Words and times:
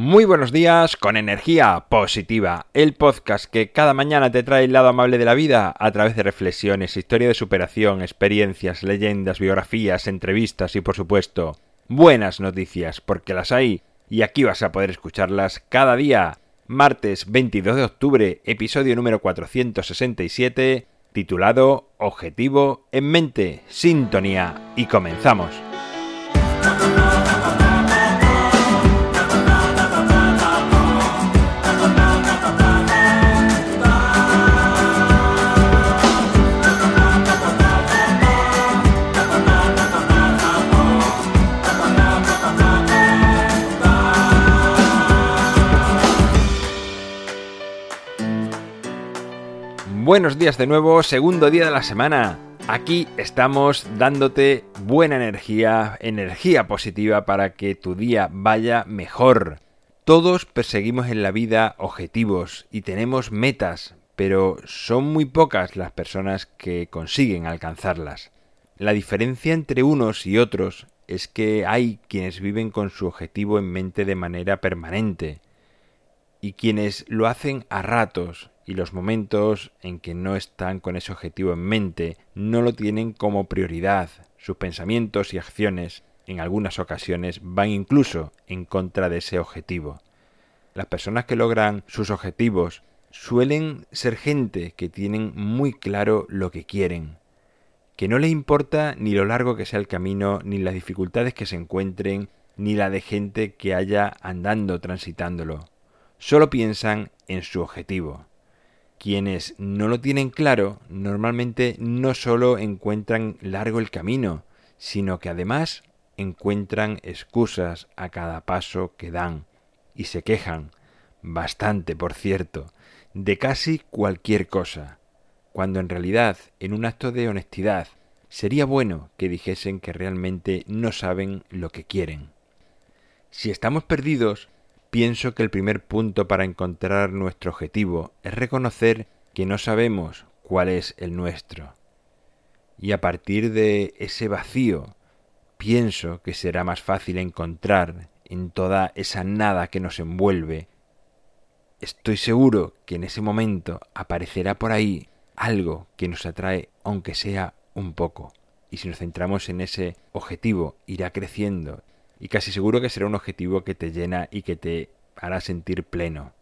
Muy 0.00 0.24
buenos 0.24 0.52
días 0.52 0.96
con 0.96 1.16
energía 1.16 1.86
positiva, 1.88 2.66
el 2.72 2.94
podcast 2.94 3.46
que 3.46 3.72
cada 3.72 3.94
mañana 3.94 4.30
te 4.30 4.44
trae 4.44 4.62
el 4.62 4.72
lado 4.72 4.86
amable 4.86 5.18
de 5.18 5.24
la 5.24 5.34
vida 5.34 5.74
a 5.76 5.90
través 5.90 6.14
de 6.14 6.22
reflexiones, 6.22 6.96
historia 6.96 7.26
de 7.26 7.34
superación, 7.34 8.00
experiencias, 8.00 8.84
leyendas, 8.84 9.40
biografías, 9.40 10.06
entrevistas 10.06 10.76
y 10.76 10.82
por 10.82 10.94
supuesto 10.94 11.56
buenas 11.88 12.38
noticias, 12.38 13.00
porque 13.00 13.34
las 13.34 13.50
hay 13.50 13.82
y 14.08 14.22
aquí 14.22 14.44
vas 14.44 14.62
a 14.62 14.70
poder 14.70 14.90
escucharlas 14.90 15.64
cada 15.68 15.96
día. 15.96 16.38
Martes 16.68 17.28
22 17.28 17.74
de 17.74 17.82
octubre, 17.82 18.40
episodio 18.44 18.94
número 18.94 19.18
467, 19.18 20.86
titulado 21.12 21.90
Objetivo 21.98 22.86
en 22.92 23.10
mente, 23.10 23.64
sintonía 23.66 24.54
y 24.76 24.86
comenzamos. 24.86 25.67
Buenos 50.08 50.38
días 50.38 50.56
de 50.56 50.66
nuevo, 50.66 51.02
segundo 51.02 51.50
día 51.50 51.66
de 51.66 51.70
la 51.70 51.82
semana. 51.82 52.38
Aquí 52.66 53.06
estamos 53.18 53.86
dándote 53.98 54.64
buena 54.84 55.16
energía, 55.16 55.98
energía 56.00 56.66
positiva 56.66 57.26
para 57.26 57.52
que 57.52 57.74
tu 57.74 57.94
día 57.94 58.30
vaya 58.32 58.84
mejor. 58.86 59.60
Todos 60.04 60.46
perseguimos 60.46 61.08
en 61.08 61.22
la 61.22 61.30
vida 61.30 61.74
objetivos 61.76 62.66
y 62.70 62.80
tenemos 62.80 63.32
metas, 63.32 63.96
pero 64.16 64.56
son 64.64 65.04
muy 65.04 65.26
pocas 65.26 65.76
las 65.76 65.92
personas 65.92 66.46
que 66.46 66.86
consiguen 66.86 67.44
alcanzarlas. 67.44 68.32
La 68.78 68.94
diferencia 68.94 69.52
entre 69.52 69.82
unos 69.82 70.26
y 70.26 70.38
otros 70.38 70.86
es 71.06 71.28
que 71.28 71.66
hay 71.66 72.00
quienes 72.08 72.40
viven 72.40 72.70
con 72.70 72.88
su 72.88 73.08
objetivo 73.08 73.58
en 73.58 73.70
mente 73.70 74.06
de 74.06 74.14
manera 74.14 74.62
permanente 74.62 75.42
y 76.40 76.54
quienes 76.54 77.04
lo 77.08 77.26
hacen 77.26 77.66
a 77.68 77.82
ratos 77.82 78.50
y 78.68 78.74
los 78.74 78.92
momentos 78.92 79.72
en 79.80 79.98
que 79.98 80.12
no 80.12 80.36
están 80.36 80.78
con 80.78 80.94
ese 80.94 81.10
objetivo 81.10 81.54
en 81.54 81.60
mente 81.60 82.18
no 82.34 82.60
lo 82.60 82.74
tienen 82.74 83.14
como 83.14 83.48
prioridad. 83.48 84.10
Sus 84.36 84.58
pensamientos 84.58 85.32
y 85.32 85.38
acciones 85.38 86.02
en 86.26 86.38
algunas 86.38 86.78
ocasiones 86.78 87.40
van 87.42 87.70
incluso 87.70 88.30
en 88.46 88.66
contra 88.66 89.08
de 89.08 89.18
ese 89.18 89.38
objetivo. 89.38 90.02
Las 90.74 90.84
personas 90.84 91.24
que 91.24 91.34
logran 91.34 91.82
sus 91.86 92.10
objetivos 92.10 92.82
suelen 93.10 93.86
ser 93.90 94.16
gente 94.16 94.72
que 94.72 94.90
tienen 94.90 95.32
muy 95.34 95.72
claro 95.72 96.26
lo 96.28 96.50
que 96.50 96.64
quieren, 96.64 97.16
que 97.96 98.06
no 98.06 98.18
les 98.18 98.30
importa 98.30 98.94
ni 98.98 99.12
lo 99.12 99.24
largo 99.24 99.56
que 99.56 99.64
sea 99.64 99.80
el 99.80 99.88
camino, 99.88 100.40
ni 100.44 100.58
las 100.58 100.74
dificultades 100.74 101.32
que 101.32 101.46
se 101.46 101.56
encuentren, 101.56 102.28
ni 102.58 102.74
la 102.74 102.90
de 102.90 103.00
gente 103.00 103.54
que 103.54 103.74
haya 103.74 104.14
andando 104.20 104.78
transitándolo. 104.78 105.70
Solo 106.18 106.50
piensan 106.50 107.10
en 107.28 107.42
su 107.42 107.62
objetivo. 107.62 108.27
Quienes 108.98 109.54
no 109.58 109.86
lo 109.86 110.00
tienen 110.00 110.30
claro 110.30 110.80
normalmente 110.88 111.76
no 111.78 112.14
solo 112.14 112.58
encuentran 112.58 113.36
largo 113.40 113.78
el 113.78 113.90
camino, 113.90 114.42
sino 114.76 115.20
que 115.20 115.28
además 115.28 115.84
encuentran 116.16 116.98
excusas 117.02 117.88
a 117.96 118.08
cada 118.08 118.40
paso 118.40 118.94
que 118.96 119.10
dan 119.10 119.46
y 119.94 120.04
se 120.04 120.22
quejan, 120.22 120.72
bastante 121.22 121.94
por 121.94 122.12
cierto, 122.12 122.66
de 123.14 123.38
casi 123.38 123.80
cualquier 123.90 124.48
cosa, 124.48 124.98
cuando 125.52 125.80
en 125.80 125.88
realidad, 125.88 126.36
en 126.60 126.72
un 126.72 126.84
acto 126.84 127.12
de 127.12 127.28
honestidad, 127.28 127.88
sería 128.28 128.64
bueno 128.64 129.10
que 129.16 129.28
dijesen 129.28 129.80
que 129.80 129.92
realmente 129.92 130.64
no 130.66 130.92
saben 130.92 131.44
lo 131.50 131.70
que 131.70 131.84
quieren. 131.84 132.30
Si 133.30 133.50
estamos 133.50 133.84
perdidos, 133.84 134.48
pienso 134.90 135.34
que 135.34 135.42
el 135.42 135.50
primer 135.50 135.84
punto 135.84 136.28
para 136.28 136.44
encontrar 136.44 137.12
nuestro 137.12 137.50
objetivo 137.50 138.12
es 138.22 138.34
reconocer 138.34 139.06
que 139.34 139.46
no 139.46 139.58
sabemos 139.58 140.26
cuál 140.42 140.68
es 140.68 140.94
el 140.98 141.14
nuestro. 141.14 141.74
Y 142.78 142.92
a 142.92 143.00
partir 143.00 143.52
de 143.52 143.94
ese 143.98 144.28
vacío, 144.28 144.96
pienso 145.56 146.22
que 146.22 146.34
será 146.34 146.64
más 146.64 146.80
fácil 146.80 147.18
encontrar 147.18 148.08
en 148.24 148.50
toda 148.50 148.92
esa 148.94 149.24
nada 149.24 149.66
que 149.68 149.80
nos 149.80 149.98
envuelve. 149.98 150.68
Estoy 151.80 152.16
seguro 152.16 152.74
que 152.86 152.94
en 152.96 153.04
ese 153.04 153.20
momento 153.20 153.80
aparecerá 153.94 154.58
por 154.58 154.72
ahí 154.72 155.08
algo 155.36 155.86
que 155.96 156.08
nos 156.08 156.24
atrae, 156.26 156.70
aunque 156.82 157.14
sea 157.14 157.54
un 157.74 157.94
poco. 157.94 158.32
Y 158.70 158.78
si 158.78 158.88
nos 158.88 158.98
centramos 158.98 159.48
en 159.48 159.60
ese 159.60 159.96
objetivo, 160.12 160.76
irá 160.86 161.12
creciendo 161.12 161.82
y 162.20 162.28
casi 162.28 162.52
seguro 162.52 162.80
que 162.80 162.90
será 162.90 163.06
un 163.06 163.14
objetivo 163.14 163.64
que 163.64 163.74
te 163.74 163.92
llena 163.92 164.28
y 164.30 164.42
que 164.42 164.56
te 164.56 164.90
hará 165.16 165.40
sentir 165.40 165.84
pleno. 165.84 166.32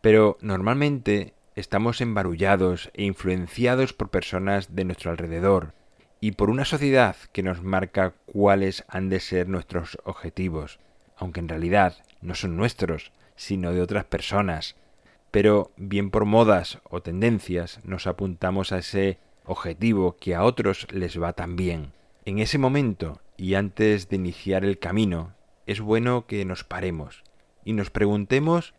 Pero 0.00 0.38
normalmente 0.40 1.34
estamos 1.54 2.00
embarullados 2.00 2.90
e 2.94 3.04
influenciados 3.04 3.92
por 3.92 4.10
personas 4.10 4.74
de 4.74 4.84
nuestro 4.84 5.10
alrededor 5.10 5.72
y 6.20 6.32
por 6.32 6.50
una 6.50 6.64
sociedad 6.64 7.16
que 7.32 7.42
nos 7.42 7.62
marca 7.62 8.14
cuáles 8.26 8.84
han 8.88 9.08
de 9.08 9.20
ser 9.20 9.48
nuestros 9.48 9.98
objetivos, 10.04 10.78
aunque 11.16 11.40
en 11.40 11.48
realidad 11.48 11.96
no 12.20 12.34
son 12.34 12.56
nuestros, 12.56 13.12
sino 13.36 13.72
de 13.72 13.82
otras 13.82 14.04
personas. 14.04 14.76
Pero 15.30 15.72
bien 15.76 16.10
por 16.10 16.24
modas 16.24 16.78
o 16.84 17.02
tendencias 17.02 17.80
nos 17.84 18.06
apuntamos 18.06 18.72
a 18.72 18.78
ese 18.78 19.18
objetivo 19.44 20.16
que 20.18 20.34
a 20.34 20.44
otros 20.44 20.86
les 20.92 21.20
va 21.20 21.32
tan 21.32 21.56
bien. 21.56 21.92
En 22.24 22.38
ese 22.38 22.58
momento 22.58 23.20
y 23.36 23.54
antes 23.54 24.08
de 24.08 24.16
iniciar 24.16 24.64
el 24.64 24.78
camino, 24.78 25.34
es 25.66 25.80
bueno 25.80 26.26
que 26.26 26.44
nos 26.44 26.64
paremos 26.64 27.24
y 27.64 27.72
nos 27.72 27.90
preguntemos, 27.90 28.74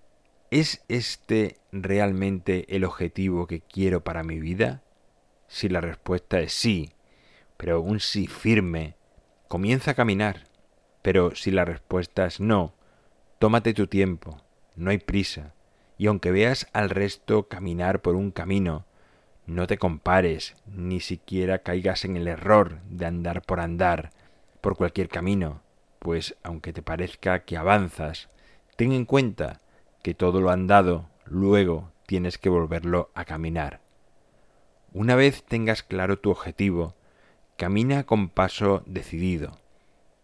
¿es 0.49 0.83
este 0.87 1.57
realmente 1.71 2.73
el 2.75 2.85
objetivo 2.85 3.47
que 3.47 3.59
quiero 3.59 4.03
para 4.03 4.23
mi 4.23 4.39
vida? 4.39 4.81
Si 5.47 5.67
la 5.67 5.81
respuesta 5.81 6.39
es 6.39 6.53
sí, 6.53 6.91
pero 7.57 7.81
un 7.81 7.99
sí 7.99 8.27
firme, 8.27 8.95
comienza 9.47 9.91
a 9.91 9.93
caminar. 9.95 10.47
Pero 11.01 11.35
si 11.35 11.51
la 11.51 11.65
respuesta 11.65 12.25
es 12.25 12.39
no, 12.39 12.73
tómate 13.39 13.73
tu 13.73 13.87
tiempo, 13.87 14.41
no 14.75 14.89
hay 14.89 14.99
prisa, 14.99 15.53
y 15.97 16.07
aunque 16.07 16.31
veas 16.31 16.67
al 16.73 16.89
resto 16.89 17.47
caminar 17.47 18.01
por 18.01 18.15
un 18.15 18.31
camino, 18.31 18.85
no 19.45 19.67
te 19.67 19.77
compares, 19.77 20.55
ni 20.65 20.99
siquiera 20.99 21.59
caigas 21.59 22.05
en 22.05 22.17
el 22.17 22.27
error 22.27 22.79
de 22.89 23.05
andar 23.05 23.41
por 23.41 23.59
andar, 23.59 24.11
por 24.67 24.75
cualquier 24.75 25.07
camino, 25.07 25.61
pues 25.97 26.35
aunque 26.43 26.73
te 26.73 26.81
parezca 26.81 27.45
que 27.45 27.55
avanzas, 27.55 28.27
ten 28.75 28.91
en 28.91 29.05
cuenta 29.05 29.61
que 30.03 30.13
todo 30.13 30.41
lo 30.41 30.49
andado 30.49 31.07
luego 31.23 31.93
tienes 32.05 32.37
que 32.37 32.49
volverlo 32.49 33.09
a 33.13 33.23
caminar. 33.23 33.79
Una 34.91 35.15
vez 35.15 35.45
tengas 35.45 35.83
claro 35.83 36.19
tu 36.19 36.31
objetivo, 36.31 36.95
camina 37.55 38.03
con 38.03 38.27
paso 38.27 38.83
decidido, 38.85 39.57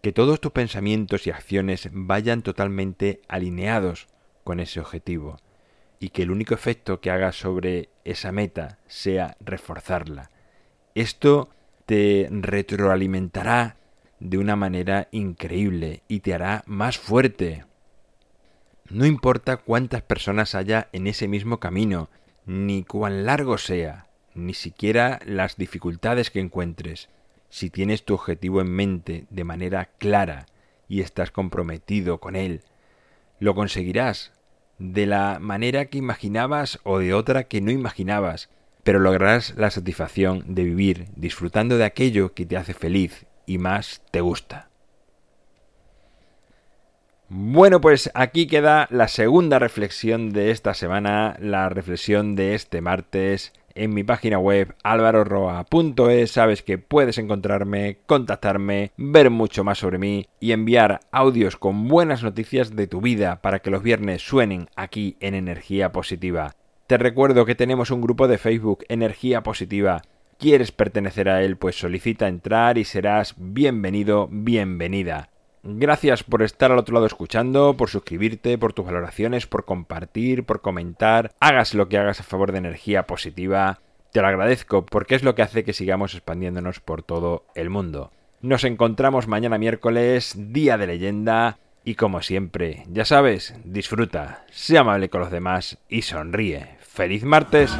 que 0.01 0.11
todos 0.11 0.41
tus 0.41 0.51
pensamientos 0.51 1.25
y 1.25 1.29
acciones 1.29 1.87
vayan 1.93 2.41
totalmente 2.41 3.21
alineados 3.29 4.07
con 4.43 4.59
ese 4.59 4.81
objetivo, 4.81 5.37
y 6.01 6.09
que 6.09 6.23
el 6.23 6.31
único 6.31 6.53
efecto 6.53 6.99
que 6.99 7.11
hagas 7.11 7.37
sobre 7.37 7.91
esa 8.03 8.33
meta 8.33 8.77
sea 8.87 9.37
reforzarla. 9.39 10.31
Esto 10.95 11.49
te 11.85 12.27
retroalimentará 12.29 13.77
de 14.23 14.37
una 14.37 14.55
manera 14.55 15.09
increíble 15.11 16.01
y 16.07 16.21
te 16.21 16.33
hará 16.33 16.63
más 16.65 16.97
fuerte. 16.97 17.65
No 18.89 19.05
importa 19.05 19.57
cuántas 19.57 20.01
personas 20.01 20.55
haya 20.55 20.87
en 20.93 21.07
ese 21.07 21.27
mismo 21.27 21.59
camino, 21.59 22.09
ni 22.45 22.85
cuán 22.85 23.25
largo 23.25 23.57
sea, 23.57 24.07
ni 24.33 24.53
siquiera 24.53 25.19
las 25.25 25.57
dificultades 25.57 26.31
que 26.31 26.39
encuentres. 26.39 27.09
Si 27.49 27.69
tienes 27.69 28.05
tu 28.05 28.13
objetivo 28.13 28.61
en 28.61 28.71
mente 28.71 29.25
de 29.29 29.43
manera 29.43 29.89
clara 29.97 30.45
y 30.87 31.01
estás 31.01 31.29
comprometido 31.29 32.19
con 32.19 32.37
él, 32.37 32.61
lo 33.39 33.55
conseguirás 33.55 34.31
de 34.79 35.05
la 35.05 35.39
manera 35.41 35.85
que 35.85 35.97
imaginabas 35.97 36.79
o 36.83 36.99
de 36.99 37.13
otra 37.13 37.43
que 37.43 37.59
no 37.59 37.71
imaginabas, 37.71 38.49
pero 38.83 38.99
lograrás 38.99 39.53
la 39.57 39.69
satisfacción 39.69 40.55
de 40.55 40.63
vivir 40.63 41.07
disfrutando 41.17 41.77
de 41.77 41.83
aquello 41.83 42.33
que 42.33 42.45
te 42.45 42.55
hace 42.55 42.73
feliz 42.73 43.25
y 43.45 43.57
más 43.57 44.01
te 44.11 44.21
gusta. 44.21 44.69
Bueno, 47.29 47.81
pues 47.81 48.11
aquí 48.13 48.45
queda 48.47 48.87
la 48.91 49.07
segunda 49.07 49.57
reflexión 49.57 50.31
de 50.31 50.51
esta 50.51 50.73
semana, 50.73 51.35
la 51.39 51.67
reflexión 51.69 52.35
de 52.35 52.53
este 52.53 52.81
martes, 52.81 53.53
en 53.75 53.93
mi 53.93 54.03
página 54.03 54.37
web 54.37 54.75
alvaroroa.es 54.83 56.31
sabes 56.31 56.61
que 56.61 56.77
puedes 56.77 57.17
encontrarme, 57.17 57.97
contactarme, 58.05 58.91
ver 58.97 59.29
mucho 59.29 59.63
más 59.63 59.79
sobre 59.79 59.97
mí 59.97 60.27
y 60.39 60.51
enviar 60.51 60.99
audios 61.11 61.57
con 61.57 61.87
buenas 61.87 62.23
noticias 62.23 62.75
de 62.75 62.87
tu 62.87 63.01
vida 63.01 63.41
para 63.41 63.59
que 63.59 63.71
los 63.71 63.81
viernes 63.81 64.21
suenen 64.21 64.69
aquí 64.75 65.17
en 65.19 65.33
Energía 65.33 65.91
Positiva. 65.91 66.55
Te 66.85 66.97
recuerdo 66.97 67.45
que 67.45 67.55
tenemos 67.55 67.91
un 67.91 68.01
grupo 68.01 68.27
de 68.27 68.37
Facebook 68.37 68.85
Energía 68.89 69.41
Positiva. 69.41 70.03
¿Quieres 70.43 70.73
pertenecer 70.73 71.29
a 71.29 71.41
él? 71.41 71.55
Pues 71.55 71.77
solicita 71.77 72.27
entrar 72.27 72.77
y 72.77 72.83
serás 72.83 73.33
bienvenido, 73.37 74.27
bienvenida. 74.29 75.29
Gracias 75.63 76.25
por 76.25 76.41
estar 76.41 76.69
al 76.69 76.79
otro 76.79 76.95
lado 76.95 77.05
escuchando, 77.05 77.77
por 77.77 77.89
suscribirte, 77.89 78.57
por 78.57 78.73
tus 78.73 78.85
valoraciones, 78.85 79.47
por 79.47 79.63
compartir, 79.63 80.43
por 80.43 80.59
comentar. 80.59 81.31
Hagas 81.39 81.73
lo 81.73 81.87
que 81.87 81.97
hagas 81.97 82.19
a 82.19 82.23
favor 82.23 82.51
de 82.51 82.57
energía 82.57 83.07
positiva. 83.07 83.79
Te 84.11 84.19
lo 84.19 84.27
agradezco 84.27 84.85
porque 84.85 85.15
es 85.15 85.23
lo 85.23 85.33
que 85.33 85.43
hace 85.43 85.63
que 85.63 85.71
sigamos 85.71 86.13
expandiéndonos 86.13 86.81
por 86.81 87.03
todo 87.03 87.45
el 87.55 87.69
mundo. 87.69 88.11
Nos 88.41 88.65
encontramos 88.65 89.29
mañana 89.29 89.57
miércoles, 89.57 90.35
día 90.37 90.77
de 90.77 90.87
leyenda. 90.87 91.59
Y 91.85 91.95
como 91.95 92.21
siempre, 92.21 92.83
ya 92.89 93.05
sabes, 93.05 93.55
disfruta, 93.63 94.43
sea 94.51 94.81
amable 94.81 95.07
con 95.07 95.21
los 95.21 95.31
demás 95.31 95.77
y 95.87 96.01
sonríe. 96.01 96.75
¡Feliz 96.81 97.23
martes! 97.23 97.73